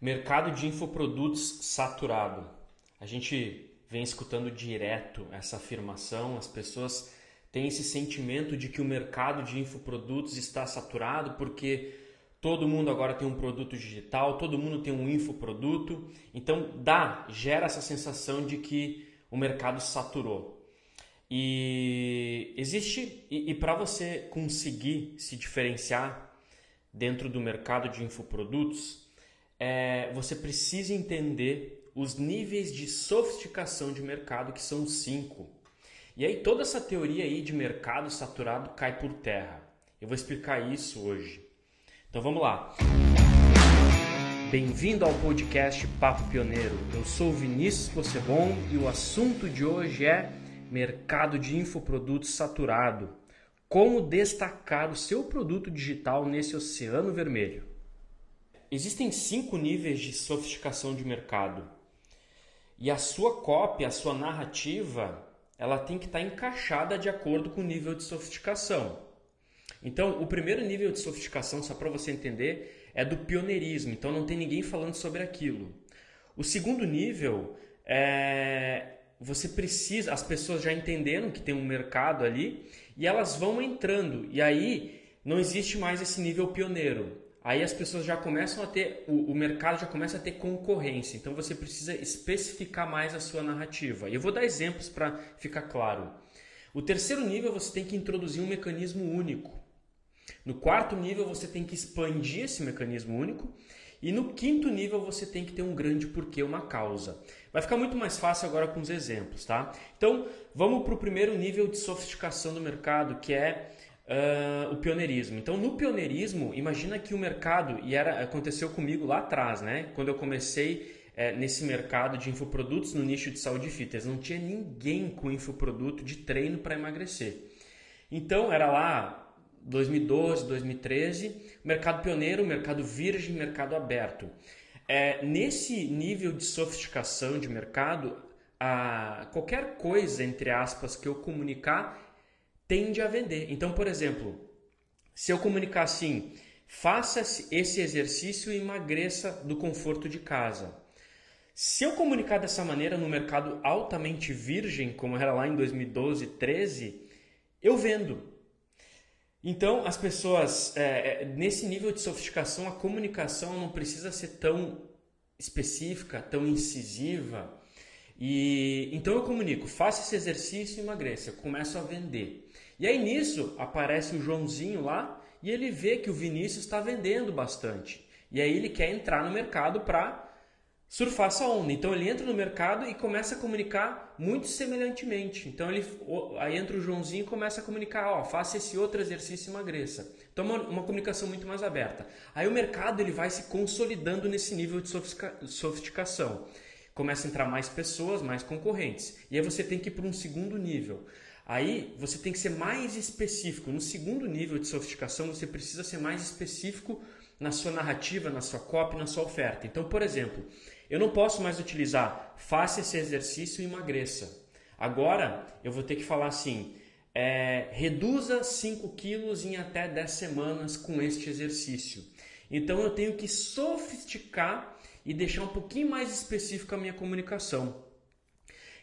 Mercado 0.00 0.52
de 0.52 0.64
infoprodutos 0.64 1.58
saturado. 1.62 2.48
A 3.00 3.06
gente 3.06 3.68
vem 3.90 4.00
escutando 4.00 4.48
direto 4.48 5.26
essa 5.32 5.56
afirmação, 5.56 6.36
as 6.36 6.46
pessoas 6.46 7.12
têm 7.50 7.66
esse 7.66 7.82
sentimento 7.82 8.56
de 8.56 8.68
que 8.68 8.80
o 8.80 8.84
mercado 8.84 9.42
de 9.42 9.58
infoprodutos 9.58 10.36
está 10.36 10.64
saturado 10.66 11.32
porque 11.32 11.98
todo 12.40 12.68
mundo 12.68 12.92
agora 12.92 13.14
tem 13.14 13.26
um 13.26 13.34
produto 13.34 13.76
digital, 13.76 14.38
todo 14.38 14.56
mundo 14.56 14.82
tem 14.82 14.92
um 14.92 15.08
infoproduto, 15.08 16.08
então 16.32 16.70
dá, 16.76 17.26
gera 17.28 17.66
essa 17.66 17.80
sensação 17.80 18.46
de 18.46 18.58
que 18.58 19.08
o 19.28 19.36
mercado 19.36 19.80
saturou. 19.80 20.64
E 21.28 22.54
existe, 22.56 23.26
e, 23.28 23.50
e 23.50 23.54
para 23.54 23.74
você 23.74 24.28
conseguir 24.30 25.16
se 25.18 25.36
diferenciar 25.36 26.32
dentro 26.92 27.28
do 27.28 27.40
mercado 27.40 27.88
de 27.88 28.04
infoprodutos, 28.04 29.07
é, 29.58 30.12
você 30.14 30.36
precisa 30.36 30.94
entender 30.94 31.90
os 31.94 32.16
níveis 32.16 32.72
de 32.72 32.86
sofisticação 32.86 33.92
de 33.92 34.00
mercado, 34.00 34.52
que 34.52 34.62
são 34.62 34.86
cinco. 34.86 35.50
E 36.16 36.24
aí 36.24 36.36
toda 36.36 36.62
essa 36.62 36.80
teoria 36.80 37.24
aí 37.24 37.42
de 37.42 37.52
mercado 37.52 38.10
saturado 38.10 38.70
cai 38.70 38.98
por 38.98 39.12
terra. 39.14 39.60
Eu 40.00 40.06
vou 40.06 40.14
explicar 40.14 40.72
isso 40.72 41.00
hoje. 41.00 41.44
Então 42.08 42.22
vamos 42.22 42.40
lá. 42.40 42.76
Bem-vindo 44.50 45.04
ao 45.04 45.12
podcast 45.14 45.86
Papo 46.00 46.30
Pioneiro. 46.30 46.78
Eu 46.94 47.04
sou 47.04 47.32
Vinícius 47.32 47.88
Possebon 47.88 48.56
e 48.72 48.76
o 48.76 48.88
assunto 48.88 49.48
de 49.48 49.64
hoje 49.64 50.06
é 50.06 50.32
mercado 50.70 51.38
de 51.38 51.56
infoprodutos 51.56 52.30
saturado. 52.30 53.10
Como 53.68 54.00
destacar 54.00 54.90
o 54.90 54.96
seu 54.96 55.24
produto 55.24 55.70
digital 55.70 56.24
nesse 56.24 56.56
oceano 56.56 57.12
vermelho? 57.12 57.77
Existem 58.70 59.10
cinco 59.10 59.56
níveis 59.56 59.98
de 59.98 60.12
sofisticação 60.12 60.94
de 60.94 61.02
mercado. 61.02 61.66
E 62.78 62.90
a 62.90 62.98
sua 62.98 63.40
cópia, 63.40 63.88
a 63.88 63.90
sua 63.90 64.12
narrativa, 64.12 65.26
ela 65.58 65.78
tem 65.78 65.98
que 65.98 66.04
estar 66.04 66.20
encaixada 66.20 66.98
de 66.98 67.08
acordo 67.08 67.48
com 67.48 67.62
o 67.62 67.64
nível 67.64 67.94
de 67.94 68.02
sofisticação. 68.02 68.98
Então, 69.82 70.20
o 70.22 70.26
primeiro 70.26 70.62
nível 70.64 70.92
de 70.92 70.98
sofisticação, 70.98 71.62
só 71.62 71.74
para 71.74 71.88
você 71.88 72.10
entender, 72.10 72.90
é 72.94 73.06
do 73.06 73.16
pioneirismo. 73.16 73.92
Então, 73.92 74.12
não 74.12 74.26
tem 74.26 74.36
ninguém 74.36 74.62
falando 74.62 74.94
sobre 74.94 75.22
aquilo. 75.22 75.74
O 76.36 76.44
segundo 76.44 76.86
nível 76.86 77.56
é 77.86 78.94
você 79.20 79.48
precisa, 79.48 80.12
as 80.12 80.22
pessoas 80.22 80.62
já 80.62 80.72
entenderam 80.72 81.32
que 81.32 81.40
tem 81.40 81.52
um 81.52 81.64
mercado 81.64 82.24
ali 82.24 82.70
e 82.96 83.06
elas 83.06 83.34
vão 83.34 83.60
entrando. 83.60 84.28
E 84.30 84.40
aí 84.40 85.00
não 85.24 85.40
existe 85.40 85.76
mais 85.76 86.00
esse 86.00 86.20
nível 86.20 86.48
pioneiro 86.48 87.27
aí 87.48 87.62
as 87.62 87.72
pessoas 87.72 88.04
já 88.04 88.14
começam 88.14 88.62
a 88.62 88.66
ter, 88.66 89.04
o, 89.08 89.32
o, 89.32 89.34
mercado 89.34 89.80
já 89.80 89.86
começa 89.86 90.18
a 90.18 90.20
ter 90.20 90.32
concorrência. 90.32 91.16
Então 91.16 91.34
você 91.34 91.54
precisa 91.54 91.94
especificar 91.94 92.86
mais 92.86 93.14
a 93.14 93.20
sua 93.20 93.42
narrativa. 93.42 94.10
E 94.10 94.14
eu 94.14 94.20
vou 94.20 94.30
dar 94.30 94.44
exemplos 94.44 94.90
para 94.90 95.18
ficar 95.38 95.62
claro. 95.62 96.12
O 96.74 96.82
terceiro 96.82 97.26
nível 97.26 97.50
você 97.50 97.72
tem 97.72 97.86
que 97.86 97.96
introduzir 97.96 98.42
um 98.42 98.46
mecanismo 98.46 99.02
único. 99.10 99.58
No 100.44 100.56
quarto 100.56 100.94
nível 100.94 101.26
você 101.26 101.46
tem 101.46 101.64
que 101.64 101.74
expandir 101.74 102.44
esse 102.44 102.62
mecanismo 102.62 103.16
único. 103.18 103.50
E 104.02 104.12
no 104.12 104.34
quinto 104.34 104.68
nível 104.68 105.00
você 105.00 105.24
tem 105.24 105.42
que 105.42 105.52
ter 105.52 105.62
um 105.62 105.74
grande 105.74 106.06
porquê, 106.06 106.42
uma 106.42 106.66
causa. 106.66 107.18
Vai 107.50 107.62
ficar 107.62 107.78
muito 107.78 107.96
mais 107.96 108.18
fácil 108.18 108.46
agora 108.46 108.68
com 108.68 108.80
os 108.80 108.90
exemplos, 108.90 109.46
tá? 109.46 109.72
Então 109.96 110.28
vamos 110.54 110.84
para 110.84 110.92
o 110.92 110.98
primeiro 110.98 111.34
nível 111.38 111.66
de 111.66 111.78
sofisticação 111.78 112.52
do 112.52 112.60
mercado, 112.60 113.20
que 113.20 113.32
é 113.32 113.70
uh, 114.08 114.72
o 114.72 114.76
pioneirismo. 114.76 115.38
Então, 115.38 115.56
no 115.56 115.76
pioneirismo, 115.76 116.54
imagina 116.54 116.98
que 116.98 117.14
o 117.14 117.18
mercado, 117.18 117.78
e 117.84 117.94
era 117.94 118.22
aconteceu 118.22 118.70
comigo 118.70 119.06
lá 119.06 119.18
atrás, 119.18 119.60
né? 119.60 119.90
quando 119.94 120.08
eu 120.08 120.14
comecei 120.14 120.96
é, 121.16 121.32
nesse 121.32 121.64
mercado 121.64 122.16
de 122.16 122.30
infoprodutos 122.30 122.94
no 122.94 123.04
nicho 123.04 123.30
de 123.30 123.38
saúde 123.38 123.68
e 123.68 123.70
fitness, 123.70 124.06
não 124.06 124.18
tinha 124.18 124.38
ninguém 124.38 125.10
com 125.10 125.30
infoproduto 125.30 126.02
de 126.02 126.16
treino 126.16 126.58
para 126.58 126.74
emagrecer. 126.74 127.36
Então, 128.10 128.52
era 128.52 128.70
lá 128.70 129.34
2012, 129.62 130.46
2013, 130.46 131.36
mercado 131.62 132.02
pioneiro, 132.02 132.46
mercado 132.46 132.82
virgem, 132.82 133.34
mercado 133.34 133.76
aberto. 133.76 134.30
É, 134.86 135.24
nesse 135.24 135.84
nível 135.84 136.32
de 136.32 136.44
sofisticação 136.44 137.38
de 137.38 137.48
mercado, 137.48 138.16
a, 138.58 139.28
qualquer 139.32 139.76
coisa, 139.76 140.24
entre 140.24 140.50
aspas, 140.50 140.96
que 140.96 141.06
eu 141.06 141.16
comunicar 141.16 142.07
tende 142.68 143.00
a 143.00 143.08
vender. 143.08 143.50
Então, 143.50 143.72
por 143.72 143.88
exemplo, 143.88 144.38
se 145.14 145.32
eu 145.32 145.38
comunicar 145.38 145.82
assim, 145.82 146.34
faça 146.68 147.20
esse 147.50 147.80
exercício 147.80 148.52
e 148.52 148.58
emagreça 148.58 149.32
do 149.32 149.56
conforto 149.56 150.08
de 150.08 150.20
casa. 150.20 150.72
Se 151.54 151.82
eu 151.82 151.92
comunicar 151.92 152.38
dessa 152.38 152.64
maneira 152.64 152.96
no 152.96 153.08
mercado 153.08 153.58
altamente 153.64 154.32
virgem, 154.32 154.92
como 154.92 155.16
era 155.16 155.32
lá 155.32 155.48
em 155.48 155.56
2012, 155.56 156.26
13, 156.38 157.02
eu 157.60 157.76
vendo. 157.76 158.32
Então, 159.42 159.86
as 159.86 159.96
pessoas, 159.96 160.76
é, 160.76 161.22
é, 161.22 161.24
nesse 161.24 161.66
nível 161.66 161.90
de 161.90 162.00
sofisticação, 162.00 162.68
a 162.68 162.72
comunicação 162.72 163.58
não 163.58 163.70
precisa 163.70 164.12
ser 164.12 164.38
tão 164.38 164.88
específica, 165.38 166.20
tão 166.20 166.46
incisiva. 166.46 167.58
E 168.18 168.90
então 168.92 169.14
eu 169.14 169.22
comunico, 169.22 169.68
faça 169.68 170.02
esse 170.02 170.16
exercício 170.16 170.78
e 170.78 170.82
emagreça. 170.82 171.30
Eu 171.30 171.34
começo 171.34 171.78
a 171.78 171.82
vender. 171.82 172.47
E 172.78 172.86
aí 172.86 172.98
nisso 172.98 173.54
aparece 173.58 174.14
o 174.14 174.22
Joãozinho 174.22 174.82
lá 174.82 175.20
e 175.42 175.50
ele 175.50 175.70
vê 175.70 175.96
que 175.96 176.10
o 176.10 176.14
Vinícius 176.14 176.64
está 176.64 176.80
vendendo 176.80 177.32
bastante. 177.32 178.06
E 178.30 178.40
aí 178.40 178.56
ele 178.56 178.68
quer 178.68 178.90
entrar 178.90 179.24
no 179.24 179.30
mercado 179.30 179.80
para 179.80 180.28
surfar 180.88 181.26
essa 181.26 181.46
onda. 181.46 181.72
Então 181.72 181.94
ele 181.94 182.08
entra 182.08 182.24
no 182.24 182.34
mercado 182.34 182.88
e 182.88 182.94
começa 182.94 183.34
a 183.34 183.38
comunicar 183.38 184.14
muito 184.18 184.46
semelhantemente. 184.46 185.48
Então 185.48 185.70
ele 185.70 185.84
aí 186.38 186.56
entra 186.56 186.76
o 186.76 186.80
Joãozinho 186.80 187.24
e 187.24 187.26
começa 187.26 187.60
a 187.60 187.64
comunicar, 187.64 188.10
ó, 188.10 188.24
faça 188.24 188.56
esse 188.56 188.78
outro 188.78 189.00
exercício 189.00 189.50
e 189.50 189.52
emagreça. 189.52 190.14
Então 190.32 190.44
uma, 190.44 190.62
uma 190.62 190.82
comunicação 190.82 191.28
muito 191.28 191.46
mais 191.46 191.62
aberta. 191.62 192.06
Aí 192.34 192.46
o 192.46 192.52
mercado 192.52 193.00
ele 193.00 193.12
vai 193.12 193.28
se 193.28 193.44
consolidando 193.44 194.28
nesse 194.28 194.54
nível 194.54 194.80
de 194.80 194.88
sofisticação. 195.48 196.46
Começa 196.94 197.28
a 197.28 197.30
entrar 197.30 197.44
mais 197.44 197.68
pessoas, 197.68 198.22
mais 198.22 198.42
concorrentes. 198.42 199.18
E 199.30 199.36
aí 199.36 199.44
você 199.44 199.62
tem 199.62 199.78
que 199.78 199.88
ir 199.88 199.92
para 199.92 200.06
um 200.06 200.12
segundo 200.12 200.58
nível. 200.58 201.06
Aí 201.48 201.94
você 201.96 202.18
tem 202.18 202.30
que 202.30 202.38
ser 202.38 202.50
mais 202.50 202.94
específico. 202.94 203.72
No 203.72 203.80
segundo 203.80 204.26
nível 204.26 204.58
de 204.58 204.66
sofisticação, 204.68 205.28
você 205.28 205.46
precisa 205.46 205.82
ser 205.82 205.96
mais 205.96 206.20
específico 206.20 207.02
na 207.40 207.50
sua 207.50 207.72
narrativa, 207.72 208.28
na 208.28 208.42
sua 208.42 208.60
copy, 208.60 208.98
na 208.98 209.06
sua 209.06 209.22
oferta. 209.22 209.66
Então, 209.66 209.84
por 209.84 210.02
exemplo, 210.02 210.44
eu 210.90 211.00
não 211.00 211.08
posso 211.08 211.40
mais 211.40 211.58
utilizar 211.58 212.34
faça 212.36 212.80
esse 212.80 212.98
exercício 212.98 213.62
e 213.62 213.64
emagreça. 213.64 214.46
Agora 214.76 215.46
eu 215.64 215.72
vou 215.72 215.82
ter 215.82 215.96
que 215.96 216.04
falar 216.04 216.26
assim: 216.26 216.74
é, 217.14 217.68
reduza 217.72 218.44
5 218.44 218.86
quilos 218.90 219.46
em 219.46 219.56
até 219.56 219.88
10 219.88 220.10
semanas 220.10 220.76
com 220.76 221.00
este 221.00 221.30
exercício. 221.30 222.04
Então 222.50 222.78
eu 222.80 222.90
tenho 222.90 223.14
que 223.14 223.26
sofisticar 223.26 224.78
e 225.04 225.14
deixar 225.14 225.44
um 225.44 225.48
pouquinho 225.48 225.88
mais 225.88 226.12
específico 226.12 226.74
a 226.74 226.78
minha 226.78 226.92
comunicação 226.92 227.87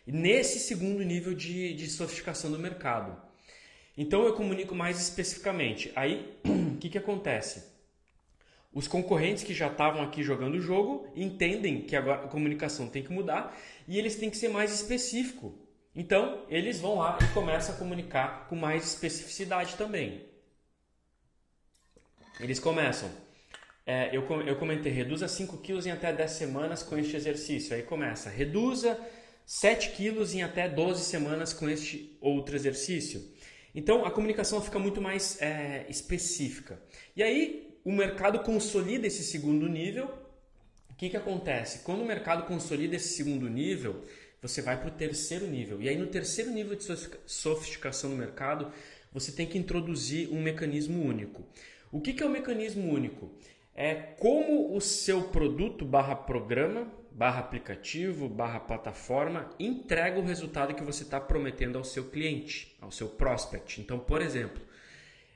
nesse 0.06 0.60
segundo 0.60 1.04
nível 1.04 1.34
de, 1.34 1.74
de 1.74 1.88
sofisticação 1.88 2.52
do 2.52 2.60
mercado. 2.60 3.20
Então 3.98 4.24
eu 4.24 4.34
comunico 4.34 4.76
mais 4.76 5.00
especificamente. 5.00 5.92
Aí 5.96 6.38
o 6.46 6.78
que, 6.80 6.90
que 6.90 6.98
acontece? 6.98 7.74
Os 8.74 8.88
concorrentes 8.88 9.44
que 9.44 9.54
já 9.54 9.68
estavam 9.68 10.04
aqui 10.04 10.22
jogando 10.22 10.56
o 10.56 10.62
jogo 10.62 11.08
entendem 11.16 11.82
que 11.82 11.96
agora 11.96 12.26
a 12.26 12.28
comunicação 12.28 12.90
tem 12.90 13.02
que 13.02 13.12
mudar 13.12 13.58
e 13.88 13.98
eles 13.98 14.16
têm 14.18 14.30
que 14.30 14.38
ser 14.38 14.50
mais 14.50 14.74
específico. 14.74 15.58
Então 15.96 16.46
eles 16.50 16.80
vão 16.82 16.98
lá 16.98 17.18
e 17.22 17.34
começam 17.34 17.74
a 17.74 17.78
comunicar 17.78 18.48
com 18.50 18.56
mais 18.56 18.86
especificidade 18.86 19.76
também. 19.76 20.26
Eles 22.38 22.60
começam. 22.60 23.10
É, 23.86 24.10
eu, 24.12 24.24
eu 24.42 24.58
comentei, 24.58 24.92
reduza 24.92 25.28
5 25.28 25.60
quilos 25.60 25.86
em 25.86 25.92
até 25.92 26.12
10 26.12 26.32
semanas 26.32 26.84
com 26.84 26.98
este 26.98 27.16
exercício. 27.16 27.74
Aí 27.74 27.84
começa, 27.84 28.30
reduza 28.30 29.00
7 29.46 29.92
quilos 29.92 30.34
em 30.34 30.42
até 30.42 30.68
12 30.68 31.04
semanas 31.04 31.54
com 31.54 31.70
este 31.70 32.18
outro 32.20 32.56
exercício. 32.56 33.24
Então 33.74 34.06
a 34.06 34.12
comunicação 34.12 34.62
fica 34.62 34.80
muito 34.80 35.02
mais 35.02 35.40
é, 35.42 35.86
específica. 35.90 36.82
E 37.16 37.22
aí 37.22 37.78
o 37.84 37.92
mercado 37.92 38.40
consolida 38.40 39.06
esse 39.06 39.24
segundo 39.24 39.68
nível. 39.68 40.06
O 40.90 40.96
que, 40.96 41.10
que 41.10 41.18
acontece? 41.18 41.80
Quando 41.80 42.02
o 42.02 42.06
mercado 42.06 42.46
consolida 42.48 42.96
esse 42.96 43.10
segundo 43.10 43.50
nível, 43.50 44.04
você 44.42 44.62
vai 44.62 44.80
para 44.80 44.88
o 44.88 44.92
terceiro 44.92 45.46
nível. 45.46 45.82
E 45.82 45.90
aí 45.90 45.98
no 45.98 46.08
terceiro 46.08 46.52
nível 46.52 46.76
de 46.76 46.86
sofisticação 47.26 48.10
do 48.10 48.16
mercado, 48.16 48.72
você 49.12 49.32
tem 49.32 49.46
que 49.46 49.58
introduzir 49.58 50.30
um 50.32 50.42
mecanismo 50.42 51.04
único. 51.04 51.44
O 51.92 52.02
que, 52.02 52.14
que 52.14 52.24
é 52.24 52.26
o 52.26 52.30
mecanismo 52.30 52.92
único? 52.92 53.32
É 53.76 53.94
como 53.94 54.76
o 54.76 54.82
seu 54.82 55.24
produto 55.30 55.86
barra 55.86 56.16
programa 56.16 56.92
barra 57.16 57.40
aplicativo, 57.40 58.28
barra 58.28 58.60
plataforma, 58.60 59.50
entrega 59.58 60.20
o 60.20 60.26
resultado 60.26 60.76
que 60.76 60.84
você 60.84 61.04
está 61.04 61.18
prometendo 61.18 61.78
ao 61.78 61.84
seu 61.86 62.10
cliente, 62.10 62.76
ao 62.82 62.92
seu 62.92 63.08
prospect. 63.08 63.80
Então, 63.80 63.98
por 63.98 64.22
exemplo, 64.22 64.62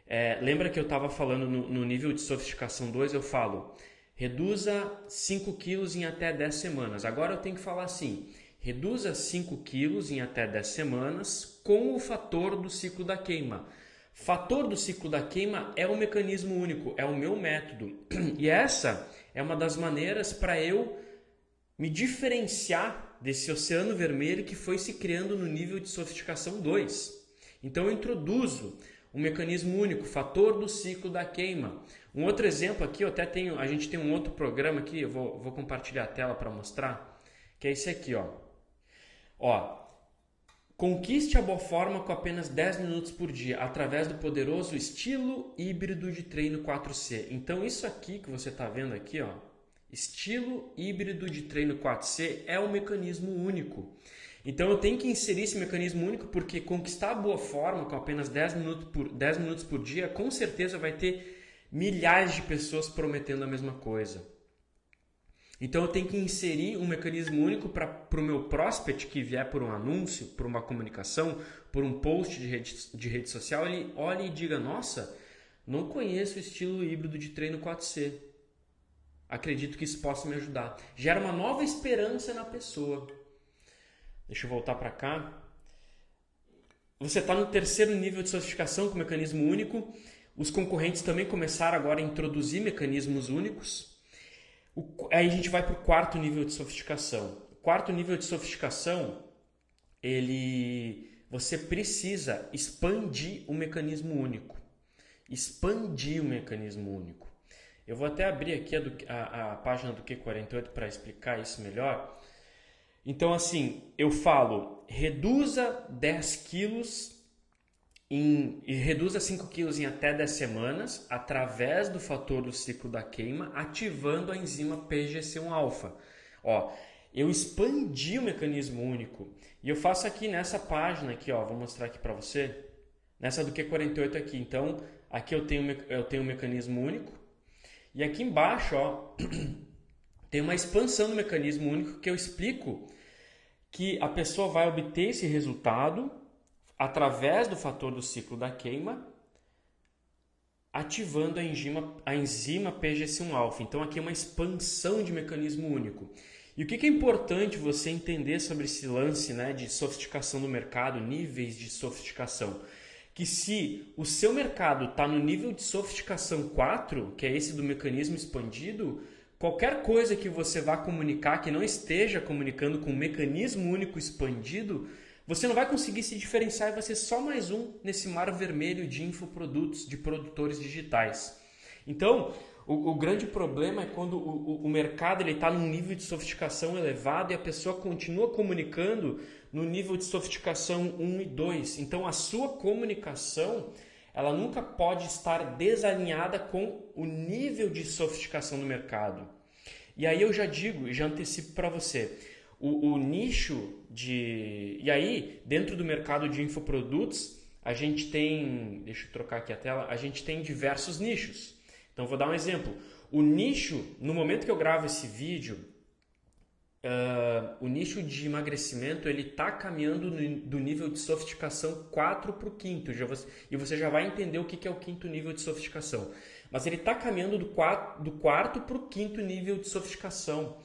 é, 0.06 0.38
lembra 0.42 0.70
que 0.70 0.78
eu 0.78 0.84
estava 0.84 1.10
falando 1.10 1.48
no, 1.48 1.70
no, 1.70 1.86
nível 1.86 2.12
de 2.12 2.20
sofisticação 2.20 2.92
2, 2.92 3.14
eu 3.14 3.22
falo, 3.22 3.74
reduza 4.14 4.92
5 5.08 5.54
quilos 5.54 5.96
em 5.96 6.04
até 6.04 6.34
10 6.34 6.54
semanas. 6.54 7.06
Agora 7.06 7.36
eu 7.36 7.38
tenho 7.38 7.56
que 7.56 7.62
falar 7.62 7.86
assim, 7.86 8.28
reduza 8.60 9.16
5 9.16 9.56
quilos 9.60 10.12
em 10.12 10.20
até 10.20 10.46
10 10.46 10.68
semanas 10.68 11.62
com 11.64 11.96
o 11.96 12.00
fator 12.00 12.58
do 12.58 12.70
ciclo 12.70 13.06
da 13.06 13.16
queima. 13.16 13.66
Fator 14.12 14.68
do 14.68 14.76
ciclo 14.76 15.10
da 15.10 15.22
queima 15.22 15.72
é 15.78 15.88
um 15.88 15.96
mecanismo 15.96 16.62
único, 16.62 16.94
é 16.98 17.06
o 17.06 17.16
meu 17.16 17.38
método. 17.38 17.98
E 18.38 18.50
essa 18.50 19.10
é 19.34 19.42
uma 19.42 19.56
das 19.56 19.78
maneiras 19.78 20.34
para 20.34 20.60
eu 20.60 21.08
me 21.80 21.90
diferenciar 21.90 23.18
desse 23.22 23.50
oceano 23.50 23.96
vermelho 23.96 24.44
que 24.44 24.54
foi 24.54 24.78
se 24.78 24.96
criando 24.96 25.38
no 25.38 25.46
nível 25.46 25.80
de 25.80 25.88
sofisticação 25.88 26.60
2. 26.60 27.18
Então 27.64 27.86
eu 27.86 27.92
introduzo 27.94 28.78
um 29.14 29.22
mecanismo 29.22 29.80
único, 29.80 30.04
fator 30.04 30.60
do 30.60 30.68
ciclo 30.68 31.10
da 31.10 31.24
queima. 31.24 31.82
Um 32.14 32.26
outro 32.26 32.46
exemplo 32.46 32.84
aqui, 32.84 33.04
eu 33.04 33.08
até 33.08 33.26
tenho, 33.26 33.58
a 33.58 33.66
gente 33.66 33.90
tem 33.90 34.00
um 34.00 34.12
outro 34.12 34.34
programa 34.34 34.82
aqui, 34.82 35.00
eu 35.00 35.10
vou, 35.10 35.40
vou 35.40 35.54
compartilhar 35.54 36.04
a 36.04 36.08
tela 36.08 36.36
para 36.36 36.50
mostrar, 36.50 37.24
que 37.58 37.68
é 37.68 37.72
esse 37.72 37.90
aqui, 37.90 38.14
ó. 38.14 38.28
Ó, 39.40 39.80
Conquiste 40.80 41.38
a 41.38 41.42
boa 41.42 41.60
forma 41.60 42.04
com 42.04 42.14
apenas 42.14 42.48
10 42.48 42.80
minutos 42.80 43.12
por 43.12 43.34
dia, 43.34 43.60
através 43.60 44.08
do 44.08 44.16
poderoso 44.16 44.78
estilo 44.78 45.54
híbrido 45.58 46.10
de 46.10 46.24
treino 46.24 46.64
4C. 46.64 47.28
Então, 47.32 47.66
isso 47.66 47.86
aqui 47.86 48.20
que 48.20 48.30
você 48.30 48.48
está 48.48 48.70
vendo 48.70 48.94
aqui, 48.94 49.20
ó, 49.22 49.34
estilo 49.92 50.74
híbrido 50.78 51.30
de 51.30 51.44
treino 51.44 51.78
4C 51.78 52.44
é 52.46 52.60
um 52.60 52.72
mecanismo 52.72 53.32
único. 53.32 53.98
Então, 54.46 54.70
eu 54.70 54.78
tenho 54.78 54.98
que 54.98 55.08
inserir 55.08 55.44
esse 55.44 55.58
mecanismo 55.58 56.06
único 56.08 56.28
porque 56.28 56.62
conquistar 56.62 57.12
a 57.12 57.16
boa 57.16 57.38
forma 57.38 57.86
com 57.86 57.96
apenas 57.96 58.30
10 58.30 58.56
minutos 58.56 58.86
por, 58.86 59.10
10 59.10 59.38
minutos 59.40 59.64
por 59.64 59.84
dia, 59.84 60.08
com 60.08 60.32
certeza 60.32 60.78
vai 60.78 60.94
ter 60.94 61.40
milhares 61.72 62.34
de 62.34 62.42
pessoas 62.44 62.88
prometendo 62.88 63.44
a 63.44 63.48
mesma 63.48 63.74
coisa. 63.74 64.26
Então 65.62 65.82
eu 65.82 65.90
tenho 65.90 66.08
que 66.08 66.16
inserir 66.16 66.78
um 66.78 66.88
mecanismo 66.88 67.44
único 67.44 67.68
para 67.68 68.08
o 68.14 68.22
meu 68.22 68.44
prospect 68.46 69.08
que 69.08 69.22
vier 69.22 69.50
por 69.50 69.62
um 69.62 69.72
anúncio, 69.72 70.28
por 70.28 70.46
uma 70.46 70.62
comunicação, 70.62 71.38
por 71.72 71.84
um 71.84 72.00
post 72.00 72.40
de 72.40 72.48
rede, 72.48 72.76
de 72.94 73.10
rede 73.10 73.30
social, 73.30 73.68
ele 73.68 73.92
olhe 73.96 74.28
e 74.28 74.30
diga: 74.30 74.58
Nossa, 74.58 75.18
não 75.68 75.90
conheço 75.90 76.38
o 76.38 76.40
estilo 76.40 76.84
híbrido 76.84 77.18
de 77.18 77.30
treino 77.30 77.60
4C. 77.60 78.29
Acredito 79.30 79.78
que 79.78 79.84
isso 79.84 80.02
possa 80.02 80.28
me 80.28 80.36
ajudar. 80.36 80.76
Gera 80.96 81.20
uma 81.20 81.32
nova 81.32 81.64
esperança 81.64 82.34
na 82.34 82.44
pessoa. 82.44 83.08
Deixa 84.28 84.48
eu 84.48 84.50
voltar 84.50 84.74
para 84.74 84.90
cá. 84.90 85.44
Você 87.00 87.20
está 87.20 87.36
no 87.36 87.46
terceiro 87.46 87.96
nível 87.96 88.24
de 88.24 88.30
sofisticação 88.30 88.90
com 88.90 88.98
mecanismo 88.98 89.48
único. 89.48 89.94
Os 90.36 90.50
concorrentes 90.50 91.04
também 91.04 91.28
começaram 91.28 91.78
agora 91.78 92.00
a 92.00 92.04
introduzir 92.04 92.60
mecanismos 92.60 93.30
únicos. 93.30 93.98
O, 94.76 95.08
aí 95.14 95.28
a 95.28 95.30
gente 95.30 95.48
vai 95.48 95.64
para 95.64 95.74
o 95.74 95.84
quarto 95.84 96.18
nível 96.18 96.44
de 96.44 96.52
sofisticação. 96.52 97.38
O 97.52 97.56
quarto 97.58 97.92
nível 97.92 98.18
de 98.18 98.26
sofisticação, 98.26 99.24
ele, 100.02 101.12
você 101.30 101.56
precisa 101.56 102.50
expandir 102.52 103.44
o 103.48 103.54
mecanismo 103.54 104.20
único. 104.20 104.58
Expandir 105.30 106.22
o 106.22 106.26
mecanismo 106.26 106.96
único. 106.96 107.29
Eu 107.90 107.96
vou 107.96 108.06
até 108.06 108.26
abrir 108.26 108.54
aqui 108.54 108.76
a, 108.76 108.80
do, 108.80 108.94
a, 109.08 109.54
a 109.54 109.56
página 109.56 109.92
do 109.92 110.04
Q48 110.04 110.68
para 110.68 110.88
explicar 110.88 111.40
isso 111.40 111.60
melhor. 111.60 112.22
Então, 113.04 113.34
assim, 113.34 113.92
eu 113.98 114.12
falo, 114.12 114.86
reduza 114.88 115.88
10 115.90 116.36
quilos 116.36 117.20
em, 118.08 118.62
e 118.64 118.76
reduza 118.76 119.20
5 119.20 119.48
quilos 119.48 119.80
em 119.80 119.88
até 119.88 120.14
10 120.14 120.30
semanas 120.30 121.08
através 121.10 121.90
do 121.90 122.00
fator 122.00 122.44
do 122.44 122.54
ciclo 122.54 122.92
da 122.92 123.02
queima, 123.02 123.52
ativando 123.56 124.32
a 124.32 124.38
enzima 124.38 124.86
PGC1-alfa. 124.88 125.92
Ó, 126.44 126.72
eu 127.12 127.28
expandi 127.28 128.20
o 128.20 128.22
mecanismo 128.22 128.84
único 128.84 129.34
e 129.64 129.70
eu 129.70 129.76
faço 129.76 130.06
aqui 130.06 130.28
nessa 130.28 130.60
página 130.60 131.14
aqui, 131.14 131.32
ó, 131.32 131.44
vou 131.44 131.58
mostrar 131.58 131.88
aqui 131.88 131.98
para 131.98 132.14
você, 132.14 132.56
nessa 133.20 133.44
do 133.44 133.52
Q48 133.52 134.16
aqui. 134.16 134.38
Então, 134.38 134.78
aqui 135.10 135.34
eu 135.34 135.48
tenho 135.48 135.72
eu 135.90 136.04
tenho 136.04 136.22
um 136.22 136.28
mecanismo 136.28 136.80
único 136.80 137.19
e 138.00 138.04
aqui 138.04 138.24
embaixo, 138.24 138.78
ó, 138.78 139.14
tem 140.32 140.40
uma 140.40 140.56
expansão 140.56 141.10
do 141.10 141.18
mecanismo 141.18 141.70
único 141.70 142.00
que 142.00 142.10
eu 142.10 142.16
explico 142.16 142.88
que 143.70 144.00
a 144.02 144.08
pessoa 144.08 144.48
vai 144.48 144.70
obter 144.70 145.10
esse 145.10 145.28
resultado 145.28 146.10
através 146.78 147.50
do 147.50 147.58
fator 147.58 147.94
do 147.94 148.02
ciclo 148.02 148.38
da 148.38 148.50
queima, 148.50 149.06
ativando 150.72 151.42
a 151.42 151.44
enzima, 151.44 151.98
a 152.06 152.16
enzima 152.16 152.72
PGC1-alfa. 152.72 153.64
Então 153.64 153.84
aqui 153.84 154.00
é 154.00 154.02
uma 154.02 154.14
expansão 154.14 155.04
de 155.04 155.12
mecanismo 155.12 155.68
único. 155.68 156.10
E 156.56 156.64
o 156.64 156.66
que 156.66 156.86
é 156.86 156.90
importante 156.90 157.58
você 157.58 157.90
entender 157.90 158.40
sobre 158.40 158.64
esse 158.64 158.88
lance 158.88 159.34
né, 159.34 159.52
de 159.52 159.68
sofisticação 159.68 160.40
do 160.40 160.48
mercado, 160.48 161.02
níveis 161.02 161.58
de 161.58 161.70
sofisticação? 161.70 162.62
Que 163.20 163.26
se 163.26 163.92
o 163.98 164.06
seu 164.06 164.32
mercado 164.32 164.86
está 164.86 165.06
no 165.06 165.20
nível 165.20 165.52
de 165.52 165.62
sofisticação 165.62 166.48
4, 166.48 167.16
que 167.18 167.26
é 167.26 167.36
esse 167.36 167.52
do 167.52 167.62
mecanismo 167.62 168.16
expandido, 168.16 169.02
qualquer 169.38 169.84
coisa 169.84 170.16
que 170.16 170.30
você 170.30 170.62
vá 170.62 170.78
comunicar 170.78 171.40
que 171.40 171.52
não 171.52 171.62
esteja 171.62 172.22
comunicando 172.22 172.80
com 172.80 172.92
o 172.92 172.96
mecanismo 172.96 173.70
único 173.70 174.00
expandido, 174.00 174.88
você 175.28 175.50
não 175.50 175.54
vai 175.54 175.68
conseguir 175.68 176.02
se 176.02 176.18
diferenciar 176.18 176.70
e 176.70 176.72
vai 176.72 176.82
ser 176.82 176.96
só 176.96 177.20
mais 177.20 177.52
um 177.52 177.74
nesse 177.84 178.08
mar 178.08 178.32
vermelho 178.32 178.88
de 178.88 179.04
infoprodutos, 179.04 179.86
de 179.86 179.98
produtores 179.98 180.58
digitais. 180.58 181.42
Então, 181.86 182.34
o, 182.70 182.92
o 182.92 182.96
grande 182.96 183.26
problema 183.26 183.82
é 183.82 183.86
quando 183.88 184.16
o, 184.16 184.30
o, 184.30 184.66
o 184.66 184.70
mercado 184.70 185.28
está 185.28 185.50
num 185.50 185.68
nível 185.68 185.96
de 185.96 186.04
sofisticação 186.04 186.78
elevado 186.78 187.32
e 187.32 187.36
a 187.36 187.40
pessoa 187.40 187.76
continua 187.76 188.30
comunicando 188.30 189.20
no 189.52 189.64
nível 189.64 189.98
de 189.98 190.04
sofisticação 190.04 190.96
1 191.00 191.22
e 191.22 191.26
2. 191.26 191.80
Então, 191.80 192.06
a 192.06 192.12
sua 192.12 192.50
comunicação 192.50 193.74
ela 194.14 194.32
nunca 194.32 194.62
pode 194.62 195.08
estar 195.08 195.56
desalinhada 195.58 196.38
com 196.38 196.84
o 196.96 197.06
nível 197.06 197.72
de 197.72 197.84
sofisticação 197.84 198.60
do 198.60 198.68
mercado. 198.68 199.28
E 199.98 200.06
aí 200.06 200.22
eu 200.22 200.32
já 200.32 200.46
digo 200.46 200.88
e 200.88 200.94
já 200.94 201.08
antecipo 201.08 201.54
para 201.54 201.70
você, 201.70 202.20
o, 202.60 202.92
o 202.92 202.98
nicho 203.00 203.84
de. 203.90 204.78
E 204.80 204.92
aí, 204.92 205.42
dentro 205.44 205.76
do 205.76 205.84
mercado 205.84 206.30
de 206.30 206.42
infoprodutos, 206.44 207.42
a 207.64 207.74
gente 207.74 208.12
tem. 208.12 208.84
Deixa 208.86 209.08
eu 209.08 209.12
trocar 209.12 209.38
aqui 209.38 209.52
a 209.52 209.58
tela. 209.58 209.88
A 209.90 209.96
gente 209.96 210.24
tem 210.24 210.44
diversos 210.44 211.00
nichos. 211.00 211.59
Então, 212.00 212.08
vou 212.08 212.18
dar 212.18 212.30
um 212.30 212.34
exemplo. 212.34 212.74
O 213.12 213.22
nicho, 213.22 213.86
no 214.00 214.14
momento 214.14 214.46
que 214.46 214.52
eu 214.52 214.56
gravo 214.56 214.86
esse 214.86 215.06
vídeo, 215.06 215.60
uh, 216.82 217.58
o 217.60 217.68
nicho 217.68 218.02
de 218.02 218.26
emagrecimento 218.26 219.10
ele 219.10 219.24
está 219.24 219.52
caminhando 219.52 220.10
no, 220.10 220.40
do 220.40 220.60
nível 220.60 220.90
de 220.90 220.98
sofisticação 220.98 221.90
4 221.92 222.32
para 222.32 222.48
o 222.48 222.52
quinto. 222.52 222.94
Já 222.94 223.06
você, 223.06 223.28
e 223.52 223.58
você 223.58 223.76
já 223.76 223.90
vai 223.90 224.08
entender 224.08 224.40
o 224.40 224.46
que, 224.46 224.56
que 224.56 224.66
é 224.66 224.72
o 224.72 224.80
quinto 224.80 225.10
nível 225.10 225.34
de 225.34 225.42
sofisticação. 225.42 226.10
Mas 226.50 226.66
ele 226.66 226.78
está 226.78 226.96
caminhando 226.96 227.38
do, 227.38 227.48
quatro, 227.48 228.02
do 228.02 228.12
quarto 228.12 228.62
para 228.62 228.78
o 228.78 228.88
quinto 228.88 229.20
nível 229.20 229.58
de 229.58 229.68
sofisticação. 229.68 230.56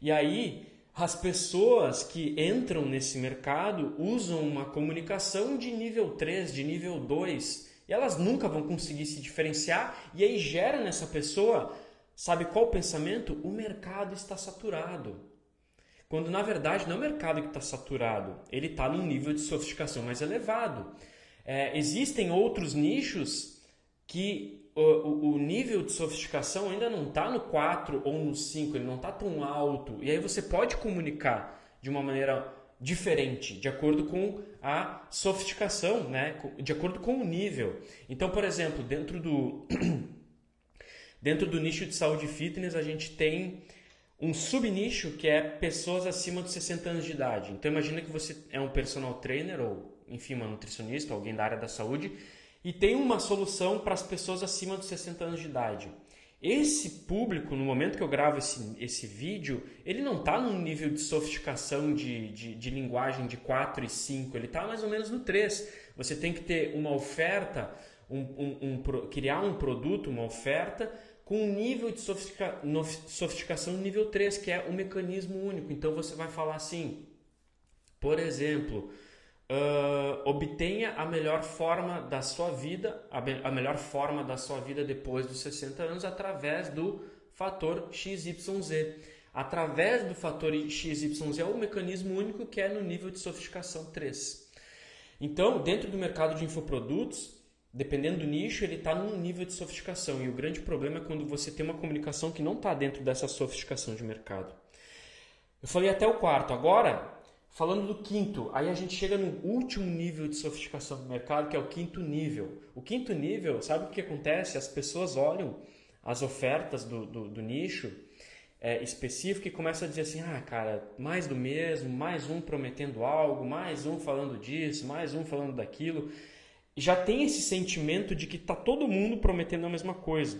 E 0.00 0.10
aí, 0.10 0.68
as 0.94 1.14
pessoas 1.14 2.02
que 2.02 2.34
entram 2.40 2.86
nesse 2.86 3.18
mercado 3.18 3.94
usam 3.98 4.40
uma 4.40 4.64
comunicação 4.64 5.58
de 5.58 5.70
nível 5.70 6.12
3, 6.12 6.50
de 6.50 6.64
nível 6.64 6.98
2, 6.98 7.71
e 7.88 7.92
elas 7.92 8.16
nunca 8.16 8.48
vão 8.48 8.62
conseguir 8.62 9.06
se 9.06 9.20
diferenciar, 9.20 10.10
e 10.14 10.24
aí 10.24 10.38
gera 10.38 10.82
nessa 10.82 11.06
pessoa, 11.06 11.74
sabe 12.14 12.44
qual 12.46 12.66
o 12.66 12.70
pensamento? 12.70 13.38
O 13.42 13.50
mercado 13.50 14.14
está 14.14 14.36
saturado. 14.36 15.32
Quando 16.08 16.30
na 16.30 16.42
verdade 16.42 16.86
não 16.86 16.96
é 16.96 16.98
o 16.98 17.00
mercado 17.00 17.40
que 17.40 17.48
está 17.48 17.60
saturado, 17.60 18.38
ele 18.50 18.66
está 18.66 18.88
num 18.88 19.06
nível 19.06 19.32
de 19.32 19.40
sofisticação 19.40 20.02
mais 20.02 20.20
elevado. 20.20 20.94
É, 21.44 21.76
existem 21.76 22.30
outros 22.30 22.74
nichos 22.74 23.62
que 24.06 24.70
o, 24.74 25.34
o, 25.34 25.38
nível 25.38 25.82
de 25.82 25.92
sofisticação 25.92 26.70
ainda 26.70 26.88
não 26.88 27.08
está 27.08 27.30
no 27.30 27.40
4 27.40 28.02
ou 28.04 28.24
no 28.24 28.34
5, 28.34 28.76
ele 28.76 28.84
não 28.84 28.96
está 28.96 29.10
tão 29.10 29.42
alto. 29.42 29.98
E 30.02 30.10
aí 30.10 30.18
você 30.18 30.40
pode 30.40 30.76
comunicar 30.76 31.60
de 31.80 31.90
uma 31.90 32.02
maneira 32.02 32.52
diferente, 32.82 33.54
de 33.54 33.68
acordo 33.68 34.06
com 34.06 34.42
a 34.60 35.06
sofisticação, 35.08 36.10
né? 36.10 36.36
de 36.58 36.72
acordo 36.72 36.98
com 36.98 37.20
o 37.20 37.24
nível. 37.24 37.80
Então, 38.08 38.28
por 38.28 38.42
exemplo, 38.42 38.82
dentro 38.82 39.20
do, 39.20 39.66
dentro 41.22 41.46
do 41.46 41.60
nicho 41.60 41.86
de 41.86 41.94
saúde 41.94 42.26
e 42.26 42.28
fitness, 42.28 42.74
a 42.74 42.82
gente 42.82 43.10
tem 43.10 43.62
um 44.20 44.34
subnicho 44.34 45.12
que 45.12 45.28
é 45.28 45.40
pessoas 45.40 46.06
acima 46.06 46.42
dos 46.42 46.52
60 46.52 46.90
anos 46.90 47.04
de 47.04 47.12
idade. 47.12 47.52
Então, 47.52 47.70
imagina 47.70 48.00
que 48.00 48.10
você 48.10 48.36
é 48.50 48.60
um 48.60 48.68
personal 48.68 49.14
trainer 49.14 49.60
ou, 49.60 49.96
enfim, 50.08 50.34
uma 50.34 50.48
nutricionista, 50.48 51.14
alguém 51.14 51.34
da 51.34 51.44
área 51.44 51.58
da 51.58 51.68
saúde 51.68 52.12
e 52.64 52.72
tem 52.72 52.94
uma 52.94 53.18
solução 53.18 53.78
para 53.78 53.94
as 53.94 54.02
pessoas 54.02 54.42
acima 54.42 54.76
dos 54.76 54.86
60 54.86 55.24
anos 55.24 55.40
de 55.40 55.46
idade. 55.46 55.88
Esse 56.42 56.90
público, 57.06 57.54
no 57.54 57.64
momento 57.64 57.96
que 57.96 58.02
eu 58.02 58.08
gravo 58.08 58.38
esse, 58.38 58.76
esse 58.80 59.06
vídeo, 59.06 59.62
ele 59.86 60.02
não 60.02 60.18
está 60.18 60.40
num 60.40 60.60
nível 60.60 60.90
de 60.90 60.98
sofisticação 60.98 61.94
de, 61.94 62.32
de, 62.32 62.54
de, 62.56 62.70
linguagem 62.70 63.28
de 63.28 63.36
4 63.36 63.84
e 63.84 63.88
5, 63.88 64.36
ele 64.36 64.46
está 64.46 64.66
mais 64.66 64.82
ou 64.82 64.90
menos 64.90 65.08
no 65.08 65.20
3. 65.20 65.72
Você 65.96 66.16
tem 66.16 66.32
que 66.32 66.40
ter 66.40 66.74
uma 66.74 66.92
oferta, 66.92 67.72
um, 68.10 68.18
um, 68.18 68.58
um, 68.60 69.08
criar 69.08 69.40
um 69.40 69.54
produto, 69.54 70.10
uma 70.10 70.24
oferta, 70.24 70.92
com 71.24 71.44
um 71.44 71.54
nível 71.54 71.92
de 71.92 72.00
sofistica, 72.00 72.58
sofisticação 73.06 73.74
nível 73.74 74.06
3, 74.06 74.36
que 74.38 74.50
é 74.50 74.66
o 74.68 74.72
mecanismo 74.72 75.40
único. 75.40 75.72
Então 75.72 75.94
você 75.94 76.16
vai 76.16 76.26
falar 76.26 76.56
assim, 76.56 77.06
por 78.00 78.18
exemplo, 78.18 78.90
uh, 79.52 80.28
obtenha 80.28 80.92
a 80.92 81.04
melhor 81.04 81.42
forma 81.42 82.00
da 82.00 82.22
sua 82.22 82.50
vida, 82.50 83.04
a, 83.10 83.18
a 83.18 83.50
melhor 83.50 83.76
forma 83.76 84.24
da 84.24 84.36
sua 84.36 84.60
vida 84.60 84.82
depois 84.82 85.26
dos 85.26 85.40
60 85.40 85.82
anos 85.82 86.04
através 86.04 86.70
do 86.70 87.04
fator 87.32 87.88
XYZ. 87.92 88.96
Através 89.34 90.06
do 90.06 90.14
fator 90.14 90.52
XYZ 90.52 91.38
é 91.38 91.44
o 91.44 91.56
mecanismo 91.56 92.18
único 92.18 92.46
que 92.46 92.60
é 92.60 92.68
no 92.68 92.82
nível 92.82 93.10
de 93.10 93.18
sofisticação 93.18 93.86
3. 93.86 94.50
Então, 95.20 95.62
dentro 95.62 95.90
do 95.90 95.96
mercado 95.96 96.36
de 96.36 96.44
infoprodutos, 96.44 97.34
dependendo 97.72 98.18
do 98.18 98.26
nicho, 98.26 98.64
ele 98.64 98.76
está 98.76 98.94
num 98.94 99.16
nível 99.18 99.44
de 99.44 99.52
sofisticação. 99.52 100.22
E 100.22 100.28
o 100.28 100.32
grande 100.32 100.60
problema 100.60 100.98
é 100.98 101.04
quando 101.04 101.24
você 101.24 101.50
tem 101.50 101.64
uma 101.64 101.78
comunicação 101.78 102.30
que 102.30 102.42
não 102.42 102.54
está 102.54 102.74
dentro 102.74 103.02
dessa 103.02 103.28
sofisticação 103.28 103.94
de 103.94 104.02
mercado. 104.02 104.52
Eu 105.62 105.68
falei 105.68 105.88
até 105.88 106.06
o 106.06 106.18
quarto. 106.18 106.52
Agora, 106.52 107.21
falando 107.52 107.86
do 107.86 108.02
quinto, 108.02 108.50
aí 108.52 108.68
a 108.68 108.74
gente 108.74 108.94
chega 108.94 109.16
no 109.16 109.38
último 109.46 109.86
nível 109.86 110.26
de 110.26 110.36
sofisticação 110.36 111.02
do 111.02 111.08
mercado, 111.08 111.48
que 111.48 111.56
é 111.56 111.58
o 111.58 111.68
quinto 111.68 112.00
nível. 112.00 112.60
O 112.74 112.82
quinto 112.82 113.14
nível, 113.14 113.62
sabe 113.62 113.86
o 113.86 113.90
que 113.90 114.00
acontece? 114.00 114.58
As 114.58 114.68
pessoas 114.68 115.16
olham 115.16 115.56
as 116.02 116.22
ofertas 116.22 116.84
do, 116.84 117.06
do, 117.06 117.28
do 117.28 117.40
nicho 117.40 117.92
é, 118.60 118.82
específico 118.82 119.46
e 119.46 119.50
começam 119.50 119.86
a 119.86 119.88
dizer 119.88 120.02
assim: 120.02 120.20
ah, 120.20 120.40
cara, 120.40 120.82
mais 120.98 121.26
do 121.26 121.36
mesmo, 121.36 121.88
mais 121.88 122.28
um 122.28 122.40
prometendo 122.40 123.04
algo, 123.04 123.44
mais 123.44 123.86
um 123.86 124.00
falando 124.00 124.38
disso, 124.38 124.86
mais 124.86 125.14
um 125.14 125.24
falando 125.24 125.54
daquilo 125.54 126.10
já 126.76 126.96
tem 126.96 127.22
esse 127.24 127.42
sentimento 127.42 128.14
de 128.14 128.26
que 128.26 128.36
está 128.36 128.54
todo 128.54 128.88
mundo 128.88 129.18
prometendo 129.18 129.66
a 129.66 129.68
mesma 129.68 129.94
coisa 129.94 130.38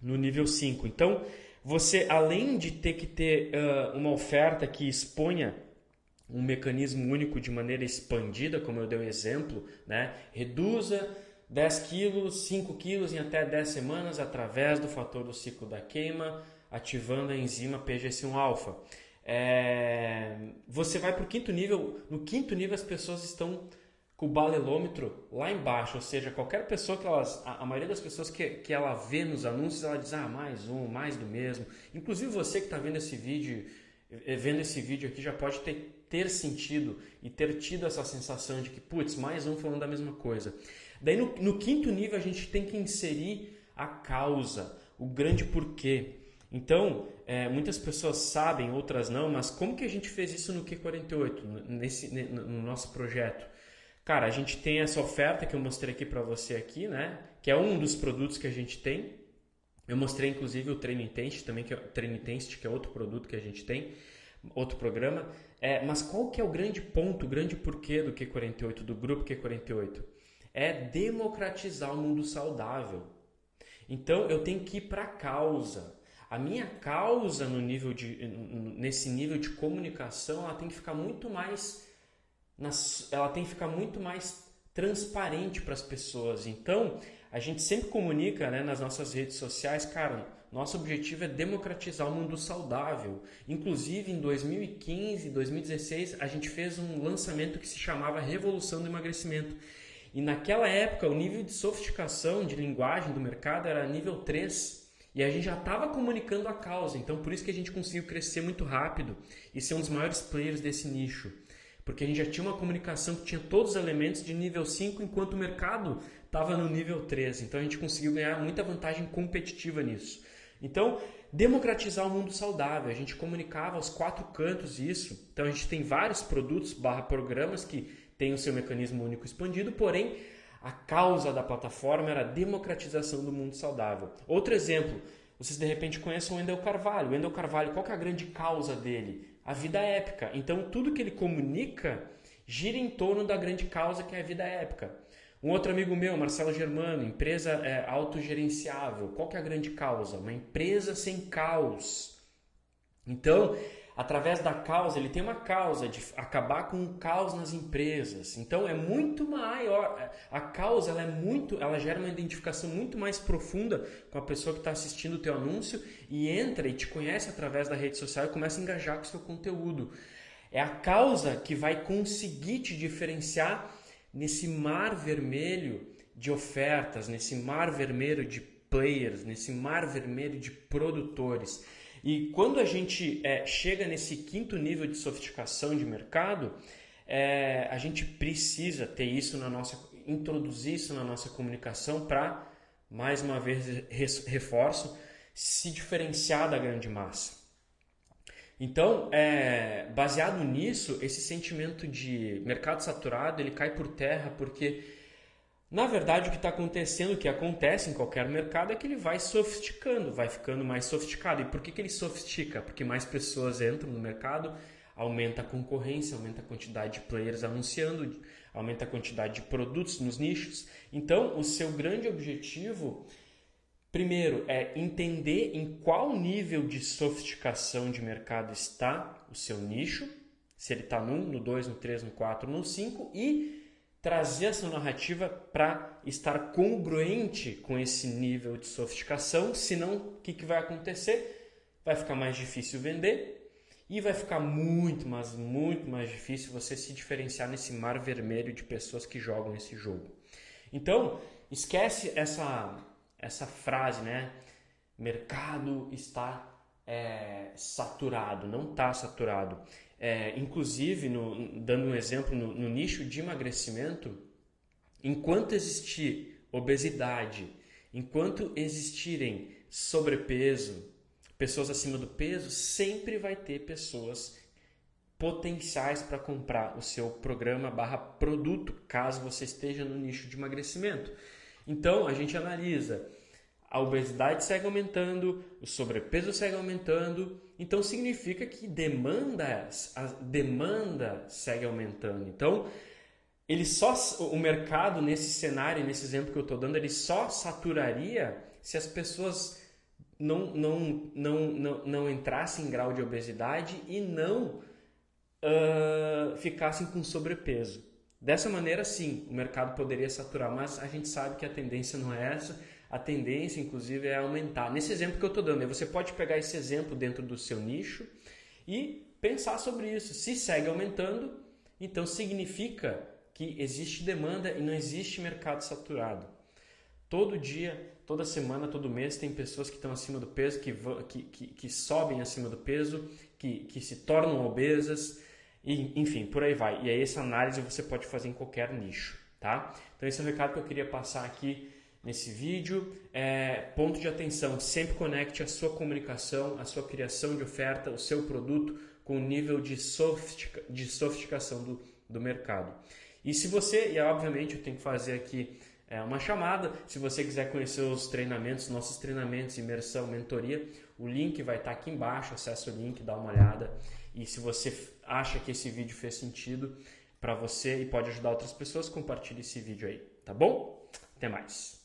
no 0.00 0.16
nível 0.16 0.46
5. 0.46 0.86
Então, 0.86 1.22
você, 1.64 2.06
além 2.08 2.56
de 2.56 2.70
ter 2.70 2.94
que 2.94 3.06
ter 3.06 3.50
uh, 3.52 3.96
uma 3.96 4.10
oferta 4.10 4.66
que 4.66 4.88
exponha 4.88 5.54
um 6.28 6.42
mecanismo 6.42 7.10
único 7.12 7.40
de 7.40 7.50
maneira 7.50 7.84
expandida, 7.84 8.60
como 8.60 8.80
eu 8.80 8.86
dei 8.86 8.98
um 8.98 9.02
exemplo, 9.02 9.66
né? 9.86 10.14
reduza 10.32 11.08
10 11.48 11.78
quilos, 11.80 12.46
5 12.46 12.74
quilos 12.74 13.12
em 13.12 13.18
até 13.18 13.44
10 13.44 13.68
semanas 13.68 14.18
através 14.18 14.78
do 14.78 14.88
fator 14.88 15.24
do 15.24 15.32
ciclo 15.32 15.66
da 15.66 15.80
queima, 15.80 16.42
ativando 16.70 17.32
a 17.32 17.36
enzima 17.36 17.78
PGC1-alfa. 17.78 18.76
É... 19.24 20.36
Você 20.66 20.98
vai 20.98 21.14
para 21.14 21.24
o 21.24 21.26
quinto 21.26 21.52
nível, 21.52 22.00
no 22.10 22.20
quinto 22.20 22.54
nível 22.54 22.74
as 22.74 22.82
pessoas 22.82 23.24
estão 23.24 23.68
com 24.18 24.26
o 24.26 24.28
balelômetro 24.28 25.28
lá 25.30 25.50
embaixo, 25.50 25.94
ou 25.94 26.00
seja, 26.00 26.30
qualquer 26.32 26.66
pessoa 26.66 26.98
que 26.98 27.06
elas, 27.06 27.40
a, 27.46 27.62
a, 27.62 27.64
maioria 27.64 27.88
das 27.88 28.00
pessoas 28.00 28.28
que, 28.28 28.48
que 28.48 28.72
ela 28.72 28.94
vê 28.94 29.24
nos 29.24 29.46
anúncios, 29.46 29.84
ela 29.84 29.96
diz, 29.96 30.12
ah, 30.12 30.28
mais 30.28 30.68
um, 30.68 30.88
mais 30.88 31.16
do 31.16 31.24
mesmo. 31.24 31.64
Inclusive 31.94 32.32
você 32.32 32.58
que 32.58 32.66
está 32.66 32.78
vendo 32.78 32.96
esse 32.96 33.14
vídeo, 33.14 33.64
eh, 34.10 34.34
vendo 34.34 34.58
esse 34.58 34.80
vídeo 34.80 35.08
aqui, 35.08 35.22
já 35.22 35.32
pode 35.32 35.60
ter, 35.60 35.97
ter 36.08 36.28
sentido 36.30 36.98
e 37.22 37.28
ter 37.28 37.58
tido 37.58 37.86
essa 37.86 38.04
sensação 38.04 38.62
de 38.62 38.70
que, 38.70 38.80
putz, 38.80 39.14
mais 39.14 39.46
um 39.46 39.56
falando 39.56 39.80
da 39.80 39.86
mesma 39.86 40.12
coisa. 40.12 40.54
Daí 41.00 41.16
no, 41.16 41.34
no 41.36 41.58
quinto 41.58 41.90
nível 41.90 42.18
a 42.18 42.22
gente 42.22 42.48
tem 42.48 42.64
que 42.64 42.76
inserir 42.76 43.58
a 43.76 43.86
causa, 43.86 44.76
o 44.98 45.06
grande 45.06 45.44
porquê. 45.44 46.16
Então, 46.50 47.08
é, 47.26 47.48
muitas 47.48 47.78
pessoas 47.78 48.16
sabem, 48.16 48.72
outras 48.72 49.10
não, 49.10 49.28
mas 49.28 49.50
como 49.50 49.76
que 49.76 49.84
a 49.84 49.88
gente 49.88 50.08
fez 50.08 50.32
isso 50.32 50.52
no 50.52 50.64
Q48, 50.64 51.66
nesse, 51.68 52.08
no 52.08 52.62
nosso 52.62 52.92
projeto? 52.92 53.46
Cara, 54.04 54.26
a 54.26 54.30
gente 54.30 54.56
tem 54.56 54.80
essa 54.80 55.00
oferta 55.00 55.44
que 55.44 55.54
eu 55.54 55.60
mostrei 55.60 55.94
aqui 55.94 56.06
para 56.06 56.22
você 56.22 56.56
aqui, 56.56 56.88
né? 56.88 57.18
Que 57.42 57.50
é 57.50 57.56
um 57.56 57.78
dos 57.78 57.94
produtos 57.94 58.38
que 58.38 58.46
a 58.46 58.50
gente 58.50 58.78
tem. 58.78 59.12
Eu 59.86 59.98
mostrei 59.98 60.30
inclusive 60.30 60.70
o 60.70 60.76
Treino 60.76 61.02
Intense 61.02 61.44
também, 61.44 61.62
que 61.62 61.74
é 61.74 61.76
Treino 61.76 62.16
Intense, 62.16 62.56
que 62.56 62.66
é 62.66 62.70
outro 62.70 62.90
produto 62.90 63.28
que 63.28 63.36
a 63.36 63.40
gente 63.40 63.64
tem, 63.66 63.92
outro 64.54 64.78
programa. 64.78 65.30
É, 65.60 65.84
mas 65.84 66.02
qual 66.02 66.30
que 66.30 66.40
é 66.40 66.44
o 66.44 66.50
grande 66.50 66.80
ponto, 66.80 67.26
o 67.26 67.28
grande 67.28 67.56
porquê 67.56 68.02
do 68.02 68.12
Q48, 68.12 68.82
do 68.82 68.94
grupo 68.94 69.24
Q48? 69.24 70.02
É 70.54 70.72
democratizar 70.72 71.92
o 71.92 71.96
mundo 71.96 72.22
saudável. 72.24 73.02
Então 73.88 74.28
eu 74.28 74.42
tenho 74.44 74.60
que 74.60 74.78
ir 74.78 74.82
para 74.82 75.02
a 75.02 75.06
causa. 75.06 75.98
A 76.30 76.38
minha 76.38 76.66
causa 76.66 77.46
no 77.46 77.60
nível 77.60 77.94
de, 77.94 78.26
nesse 78.26 79.08
nível 79.08 79.38
de 79.38 79.50
comunicação, 79.50 80.44
ela 80.44 80.54
tem 80.54 80.68
que 80.68 80.74
ficar 80.74 80.94
muito 80.94 81.28
mais 81.30 81.86
ela 83.12 83.28
tem 83.28 83.44
que 83.44 83.50
ficar 83.50 83.68
muito 83.68 84.00
mais 84.00 84.44
transparente 84.74 85.62
para 85.62 85.74
as 85.74 85.82
pessoas. 85.82 86.46
Então, 86.46 87.00
a 87.30 87.38
gente 87.38 87.62
sempre 87.62 87.88
comunica 87.88 88.50
né, 88.50 88.62
nas 88.62 88.80
nossas 88.80 89.12
redes 89.12 89.36
sociais, 89.36 89.84
cara, 89.84 90.26
nosso 90.52 90.76
objetivo 90.76 91.24
é 91.24 91.28
democratizar 91.28 92.08
o 92.08 92.14
mundo 92.14 92.36
saudável. 92.36 93.22
Inclusive, 93.46 94.10
em 94.10 94.20
2015, 94.20 95.30
2016, 95.30 96.16
a 96.20 96.26
gente 96.26 96.48
fez 96.48 96.78
um 96.78 97.02
lançamento 97.02 97.58
que 97.58 97.68
se 97.68 97.78
chamava 97.78 98.20
Revolução 98.20 98.80
do 98.80 98.88
Emagrecimento. 98.88 99.54
E 100.14 100.22
naquela 100.22 100.66
época, 100.66 101.08
o 101.08 101.14
nível 101.14 101.42
de 101.42 101.52
sofisticação 101.52 102.44
de 102.44 102.56
linguagem 102.56 103.12
do 103.12 103.20
mercado 103.20 103.68
era 103.68 103.86
nível 103.86 104.20
3. 104.20 104.88
E 105.14 105.22
a 105.22 105.30
gente 105.30 105.44
já 105.44 105.56
estava 105.56 105.88
comunicando 105.88 106.48
a 106.48 106.54
causa, 106.54 106.96
então 106.96 107.22
por 107.22 107.32
isso 107.32 107.44
que 107.44 107.50
a 107.50 107.54
gente 107.54 107.72
conseguiu 107.72 108.04
crescer 108.04 108.40
muito 108.40 108.64
rápido 108.64 109.16
e 109.54 109.60
ser 109.60 109.74
um 109.74 109.80
dos 109.80 109.88
maiores 109.88 110.20
players 110.20 110.60
desse 110.60 110.86
nicho 110.86 111.32
porque 111.88 112.04
a 112.04 112.06
gente 112.06 112.18
já 112.18 112.26
tinha 112.26 112.46
uma 112.46 112.58
comunicação 112.58 113.14
que 113.14 113.24
tinha 113.24 113.40
todos 113.40 113.70
os 113.70 113.76
elementos 113.76 114.22
de 114.22 114.34
nível 114.34 114.66
5, 114.66 115.02
enquanto 115.02 115.32
o 115.32 115.36
mercado 115.38 116.02
estava 116.22 116.54
no 116.54 116.68
nível 116.68 117.06
3. 117.06 117.40
Então 117.40 117.58
a 117.58 117.62
gente 117.62 117.78
conseguiu 117.78 118.12
ganhar 118.12 118.38
muita 118.42 118.62
vantagem 118.62 119.06
competitiva 119.06 119.82
nisso. 119.82 120.22
Então, 120.60 120.98
democratizar 121.32 122.06
o 122.06 122.10
mundo 122.10 122.32
saudável. 122.32 122.90
A 122.90 122.94
gente 122.94 123.14
comunicava 123.14 123.76
aos 123.76 123.88
quatro 123.88 124.24
cantos 124.26 124.78
isso. 124.78 125.28
Então 125.32 125.44
a 125.44 125.50
gente 125.50 125.68
tem 125.68 125.82
vários 125.82 126.22
produtos 126.22 126.72
barra 126.72 127.02
programas 127.02 127.64
que 127.64 127.96
têm 128.16 128.32
o 128.32 128.38
seu 128.38 128.52
mecanismo 128.52 129.04
único 129.04 129.24
expandido, 129.24 129.70
porém 129.72 130.16
a 130.60 130.72
causa 130.72 131.32
da 131.32 131.42
plataforma 131.42 132.10
era 132.10 132.20
a 132.20 132.24
democratização 132.24 133.24
do 133.24 133.30
mundo 133.30 133.54
saudável. 133.54 134.10
Outro 134.26 134.52
exemplo, 134.52 135.00
vocês 135.38 135.58
de 135.58 135.66
repente 135.66 136.00
conhecem 136.00 136.34
o 136.34 136.38
Wendel 136.38 136.58
Carvalho. 136.58 137.08
O 137.08 137.12
Wendel 137.12 137.30
Carvalho, 137.30 137.72
qual 137.72 137.86
é 137.86 137.92
a 137.92 137.96
grande 137.96 138.26
causa 138.26 138.74
dele? 138.74 139.38
a 139.48 139.54
vida 139.54 139.80
épica. 139.80 140.30
Então 140.34 140.68
tudo 140.70 140.92
que 140.92 141.00
ele 141.00 141.10
comunica 141.10 142.04
gira 142.46 142.76
em 142.76 142.90
torno 142.90 143.24
da 143.24 143.34
grande 143.34 143.64
causa 143.64 144.02
que 144.02 144.14
é 144.14 144.20
a 144.20 144.22
vida 144.22 144.44
épica. 144.44 144.94
Um 145.40 145.50
outro 145.50 145.70
amigo 145.70 145.94
meu, 145.94 146.16
Marcelo 146.16 146.52
Germano, 146.52 147.04
empresa 147.04 147.52
é, 147.64 147.88
autogerenciável. 147.88 149.08
Qual 149.08 149.28
que 149.28 149.36
é 149.36 149.38
a 149.38 149.42
grande 149.42 149.70
causa? 149.70 150.16
Uma 150.16 150.32
empresa 150.32 150.96
sem 150.96 151.20
caos. 151.26 152.18
Então, 153.06 153.56
através 153.96 154.40
da 154.40 154.52
causa, 154.52 154.98
ele 154.98 155.08
tem 155.08 155.22
uma 155.22 155.36
causa 155.36 155.88
de 155.88 156.02
acabar 156.16 156.64
com 156.64 156.82
o 156.82 156.94
caos 156.94 157.34
nas 157.34 157.52
empresas. 157.52 158.36
Então 158.36 158.68
é 158.68 158.74
muito 158.74 159.28
maior. 159.28 159.96
É, 160.00 160.10
a 160.28 160.40
causa 160.40 160.90
ela 160.90 161.02
é 161.02 161.06
muito, 161.06 161.56
ela 161.62 161.78
gera 161.78 162.00
uma 162.00 162.08
identificação 162.08 162.68
muito 162.68 162.98
mais 162.98 163.20
profunda 163.20 163.88
com 164.10 164.18
a 164.18 164.22
pessoa 164.22 164.52
que 164.54 164.60
está 164.60 164.72
assistindo 164.72 165.14
o 165.14 165.20
teu 165.20 165.34
anúncio 165.34 165.80
e 166.10 166.28
entra 166.28 166.66
e 166.66 166.72
te 166.72 166.88
conhece 166.88 167.30
através 167.30 167.68
da 167.68 167.76
rede 167.76 167.96
social 167.96 168.24
e 168.24 168.28
começa 168.28 168.58
a 168.58 168.62
engajar 168.64 168.96
com 168.96 169.04
o 169.04 169.06
seu 169.06 169.20
conteúdo. 169.20 169.92
É 170.50 170.60
a 170.60 170.68
causa 170.68 171.36
que 171.36 171.54
vai 171.54 171.84
conseguir 171.84 172.58
te 172.60 172.76
diferenciar 172.76 173.77
nesse 174.12 174.48
mar 174.48 174.94
vermelho 174.94 175.86
de 176.14 176.30
ofertas, 176.30 177.08
nesse 177.08 177.34
mar 177.36 177.70
vermelho 177.70 178.24
de 178.24 178.40
players, 178.40 179.24
nesse 179.24 179.52
mar 179.52 179.86
vermelho 179.86 180.38
de 180.38 180.50
produtores. 180.50 181.64
E 182.02 182.26
quando 182.30 182.60
a 182.60 182.64
gente 182.64 183.20
é, 183.24 183.44
chega 183.46 183.86
nesse 183.86 184.18
quinto 184.18 184.56
nível 184.56 184.86
de 184.86 184.96
sofisticação 184.96 185.76
de 185.76 185.84
mercado, 185.84 186.54
é, 187.06 187.68
a 187.70 187.78
gente 187.78 188.04
precisa 188.04 188.86
ter 188.86 189.04
isso 189.04 189.38
na 189.38 189.48
nossa, 189.48 189.78
introduzir 190.06 190.74
isso 190.74 190.92
na 190.94 191.02
nossa 191.02 191.30
comunicação 191.30 192.06
para, 192.06 192.46
mais 192.90 193.22
uma 193.22 193.40
vez, 193.40 193.64
reforço, 194.26 194.96
se 195.34 195.70
diferenciar 195.70 196.50
da 196.50 196.58
grande 196.58 196.88
massa. 196.88 197.37
Então, 198.60 199.08
é, 199.12 199.86
baseado 199.94 200.42
nisso, 200.42 200.98
esse 201.00 201.20
sentimento 201.20 201.86
de 201.86 202.42
mercado 202.44 202.80
saturado 202.80 203.40
ele 203.40 203.52
cai 203.52 203.74
por 203.74 203.88
terra 203.88 204.30
porque 204.36 204.82
na 205.70 205.86
verdade, 205.86 206.28
o 206.28 206.30
que 206.30 206.38
está 206.38 206.48
acontecendo, 206.48 207.12
o 207.12 207.16
que 207.18 207.28
acontece 207.28 207.90
em 207.90 207.92
qualquer 207.92 208.26
mercado, 208.26 208.72
é 208.72 208.74
que 208.74 208.86
ele 208.86 208.96
vai 208.96 209.20
sofisticando, 209.20 210.14
vai 210.14 210.26
ficando 210.30 210.64
mais 210.64 210.86
sofisticado. 210.86 211.42
E 211.42 211.44
por 211.44 211.60
que, 211.60 211.70
que 211.70 211.80
ele 211.80 211.90
sofistica? 211.90 212.62
Porque 212.62 212.84
mais 212.84 213.04
pessoas 213.04 213.60
entram 213.60 213.90
no 213.90 214.00
mercado, 214.00 214.56
aumenta 214.96 215.42
a 215.42 215.44
concorrência, 215.44 216.16
aumenta 216.16 216.40
a 216.40 216.44
quantidade 216.44 216.94
de 216.94 217.00
players 217.00 217.44
anunciando, 217.44 218.18
aumenta 218.54 218.86
a 218.86 218.88
quantidade 218.88 219.34
de 219.34 219.42
produtos 219.42 220.00
nos 220.00 220.16
nichos. 220.16 220.66
Então, 220.90 221.38
o 221.38 221.44
seu 221.44 221.70
grande 221.72 222.08
objetivo, 222.08 223.06
primeiro, 223.90 224.44
é 224.48 224.72
entender 224.78 225.52
em 225.54 225.78
qual 225.78 226.16
nível 226.16 226.66
de 226.66 226.80
sofisticação 226.80 227.90
de 227.90 228.02
mercado 228.02 228.52
está 228.52 229.26
o 229.30 229.34
seu 229.34 229.58
nicho, 229.58 230.08
se 230.56 230.72
ele 230.72 230.82
está 230.82 231.00
no 231.00 231.12
1, 231.12 231.32
no 231.32 231.40
2, 231.40 231.68
no 231.68 231.74
3, 231.74 232.02
no 232.02 232.10
4, 232.10 232.50
no 232.50 232.64
5 232.64 233.12
e 233.14 233.58
trazer 234.00 234.46
essa 234.46 234.68
narrativa 234.68 235.28
para 235.28 236.00
estar 236.04 236.52
congruente 236.52 237.52
com 237.52 237.78
esse 237.78 238.06
nível 238.06 238.56
de 238.56 238.66
sofisticação, 238.66 239.54
senão 239.54 239.96
o 239.96 240.20
que, 240.20 240.32
que 240.32 240.44
vai 240.44 240.58
acontecer? 240.58 241.52
Vai 241.84 241.96
ficar 241.96 242.14
mais 242.14 242.36
difícil 242.36 242.80
vender 242.80 243.38
e 243.88 244.00
vai 244.00 244.12
ficar 244.12 244.38
muito, 244.38 245.08
mas 245.08 245.34
muito 245.34 245.88
mais 245.88 246.10
difícil 246.10 246.52
você 246.52 246.76
se 246.76 246.92
diferenciar 246.92 247.48
nesse 247.48 247.72
mar 247.72 247.98
vermelho 247.98 248.52
de 248.52 248.62
pessoas 248.62 249.06
que 249.06 249.18
jogam 249.18 249.54
esse 249.56 249.76
jogo. 249.76 250.10
Então, 250.72 251.20
esquece 251.50 252.12
essa, 252.14 252.76
essa 253.18 253.46
frase, 253.46 254.02
né? 254.02 254.32
Mercado 254.96 255.88
está 255.92 256.58
é, 256.86 257.50
saturado, 257.54 258.46
não 258.46 258.70
está 258.70 258.92
saturado. 258.92 259.60
É, 259.98 260.38
inclusive, 260.38 261.08
no, 261.08 261.60
dando 261.60 261.86
um 261.86 261.94
exemplo, 261.94 262.34
no, 262.34 262.54
no 262.54 262.68
nicho 262.68 263.04
de 263.04 263.20
emagrecimento, 263.20 264.16
enquanto 265.02 265.54
existir 265.54 266.40
obesidade, 266.52 267.48
enquanto 267.92 268.52
existirem 268.56 269.56
sobrepeso, 269.68 270.90
pessoas 271.36 271.70
acima 271.70 271.98
do 271.98 272.06
peso, 272.06 272.50
sempre 272.50 273.18
vai 273.18 273.36
ter 273.36 273.60
pessoas 273.60 274.38
potenciais 275.18 276.00
para 276.00 276.18
comprar 276.18 276.78
o 276.78 276.82
seu 276.82 277.10
programa 277.10 277.70
barra 277.70 277.98
produto, 277.98 278.72
caso 278.86 279.20
você 279.20 279.44
esteja 279.44 279.84
no 279.84 279.96
nicho 279.96 280.28
de 280.28 280.36
emagrecimento. 280.36 281.12
Então, 281.68 282.06
a 282.06 282.14
gente 282.14 282.36
analisa 282.36 283.08
a 283.70 283.80
obesidade 283.80 284.44
segue 284.44 284.64
aumentando, 284.64 285.44
o 285.60 285.66
sobrepeso 285.66 286.32
segue 286.32 286.56
aumentando, 286.56 287.40
então 287.58 287.82
significa 287.82 288.46
que 288.46 288.66
demanda, 288.66 289.68
a 289.94 290.06
demanda 290.22 291.24
segue 291.28 291.66
aumentando. 291.66 292.26
Então, 292.26 292.66
ele 293.46 293.66
só 293.66 293.94
o 294.20 294.38
mercado 294.38 295.02
nesse 295.02 295.30
cenário, 295.32 295.84
nesse 295.84 296.04
exemplo 296.04 296.32
que 296.32 296.38
eu 296.38 296.42
estou 296.42 296.56
dando, 296.56 296.76
ele 296.76 296.88
só 296.88 297.28
saturaria 297.28 298.42
se 298.62 298.76
as 298.78 298.86
pessoas 298.86 299.62
não, 300.18 300.46
não, 300.54 301.10
não, 301.14 301.38
não, 301.48 301.86
não 301.86 302.10
entrassem 302.10 302.66
em 302.66 302.70
grau 302.70 302.92
de 302.94 303.02
obesidade 303.02 303.80
e 303.86 304.00
não 304.00 304.60
uh, 305.42 306.36
ficassem 306.38 306.86
com 306.86 307.04
sobrepeso. 307.04 307.87
Dessa 308.20 308.48
maneira, 308.48 308.84
sim, 308.84 309.26
o 309.30 309.34
mercado 309.34 309.76
poderia 309.76 310.10
saturar, 310.10 310.50
mas 310.50 310.78
a 310.78 310.86
gente 310.86 311.08
sabe 311.08 311.36
que 311.36 311.46
a 311.46 311.48
tendência 311.48 311.98
não 311.98 312.12
é 312.12 312.34
essa 312.34 312.58
a 312.90 312.98
tendência, 312.98 313.60
inclusive, 313.60 314.08
é 314.08 314.16
aumentar. 314.16 314.72
Nesse 314.72 314.92
exemplo 314.92 315.18
que 315.18 315.24
eu 315.24 315.28
estou 315.28 315.42
dando, 315.42 315.66
você 315.68 315.84
pode 315.84 316.12
pegar 316.14 316.38
esse 316.38 316.56
exemplo 316.56 316.96
dentro 316.96 317.22
do 317.22 317.36
seu 317.36 317.60
nicho 317.60 318.06
e 318.66 319.06
pensar 319.20 319.58
sobre 319.58 319.94
isso. 319.94 320.14
Se 320.14 320.34
segue 320.34 320.68
aumentando, 320.68 321.38
então 321.78 322.06
significa 322.06 323.06
que 323.34 323.56
existe 323.58 324.02
demanda 324.02 324.50
e 324.50 324.62
não 324.62 324.72
existe 324.72 325.20
mercado 325.20 325.60
saturado. 325.60 326.26
Todo 327.10 327.38
dia, 327.38 327.94
toda 328.06 328.24
semana, 328.24 328.66
todo 328.66 328.88
mês 328.88 329.16
tem 329.16 329.32
pessoas 329.32 329.68
que 329.68 329.76
estão 329.76 329.92
acima 329.92 330.18
do 330.18 330.26
peso, 330.26 330.60
que, 330.60 330.72
que, 330.72 331.22
que, 331.22 331.46
que 331.46 331.68
sobem 331.68 332.20
acima 332.22 332.48
do 332.48 332.56
peso, 332.56 333.08
que, 333.38 333.60
que 333.64 333.80
se 333.80 333.96
tornam 333.96 334.46
obesas, 334.46 335.20
e, 335.68 336.00
enfim, 336.00 336.24
por 336.24 336.42
aí 336.42 336.54
vai. 336.54 336.82
E 336.82 336.88
aí 336.88 337.02
essa 337.02 337.20
análise 337.20 337.60
você 337.60 337.82
pode 337.82 338.06
fazer 338.06 338.28
em 338.28 338.32
qualquer 338.32 338.72
nicho, 338.72 339.18
tá? 339.38 339.74
Então 339.96 340.08
esse 340.08 340.18
é 340.18 340.24
o 340.24 340.26
recado 340.26 340.54
que 340.54 340.58
eu 340.60 340.64
queria 340.64 340.86
passar 340.86 341.26
aqui 341.26 341.70
nesse 342.02 342.30
vídeo. 342.30 342.96
É, 343.12 343.70
ponto 343.76 344.00
de 344.00 344.08
atenção: 344.08 344.58
sempre 344.58 344.94
conecte 344.94 345.42
a 345.42 345.46
sua 345.46 345.68
comunicação, 345.68 346.58
a 346.58 346.64
sua 346.64 346.82
criação 346.82 347.36
de 347.36 347.42
oferta, 347.42 347.90
o 347.90 347.98
seu 347.98 348.22
produto 348.22 348.80
com 349.04 349.18
o 349.18 349.20
nível 349.20 349.60
de, 349.60 349.76
sofistica, 349.76 350.62
de 350.70 350.86
sofisticação 350.86 351.62
do, 351.62 351.82
do 352.08 352.18
mercado. 352.18 352.74
E 353.22 353.34
se 353.34 353.46
você, 353.46 353.92
e 353.92 354.00
obviamente 354.00 354.56
eu 354.56 354.62
tenho 354.62 354.76
que 354.76 354.82
fazer 354.82 355.12
aqui 355.12 355.58
é, 355.86 356.00
uma 356.00 356.18
chamada, 356.18 356.72
se 356.86 356.98
você 356.98 357.22
quiser 357.22 357.52
conhecer 357.52 357.82
os 357.82 358.06
treinamentos, 358.06 358.70
nossos 358.70 358.96
treinamentos, 358.96 359.58
imersão, 359.58 360.06
mentoria, 360.06 360.66
o 360.98 361.06
link 361.06 361.42
vai 361.42 361.56
estar 361.56 361.72
aqui 361.72 361.90
embaixo, 361.90 362.32
acessa 362.32 362.70
o 362.70 362.74
link, 362.74 363.02
dá 363.02 363.14
uma 363.16 363.32
olhada. 363.32 363.70
E 364.14 364.26
se 364.26 364.40
você 364.40 364.70
acha 365.08 365.38
que 365.38 365.50
esse 365.50 365.70
vídeo 365.70 365.96
fez 365.96 366.14
sentido 366.14 366.76
para 367.20 367.34
você 367.34 367.80
e 367.80 367.86
pode 367.86 368.10
ajudar 368.10 368.30
outras 368.30 368.52
pessoas, 368.52 368.88
compartilhe 368.88 369.40
esse 369.40 369.60
vídeo 369.60 369.88
aí, 369.88 369.98
tá 370.24 370.32
bom? 370.32 370.88
Até 371.16 371.28
mais. 371.28 371.77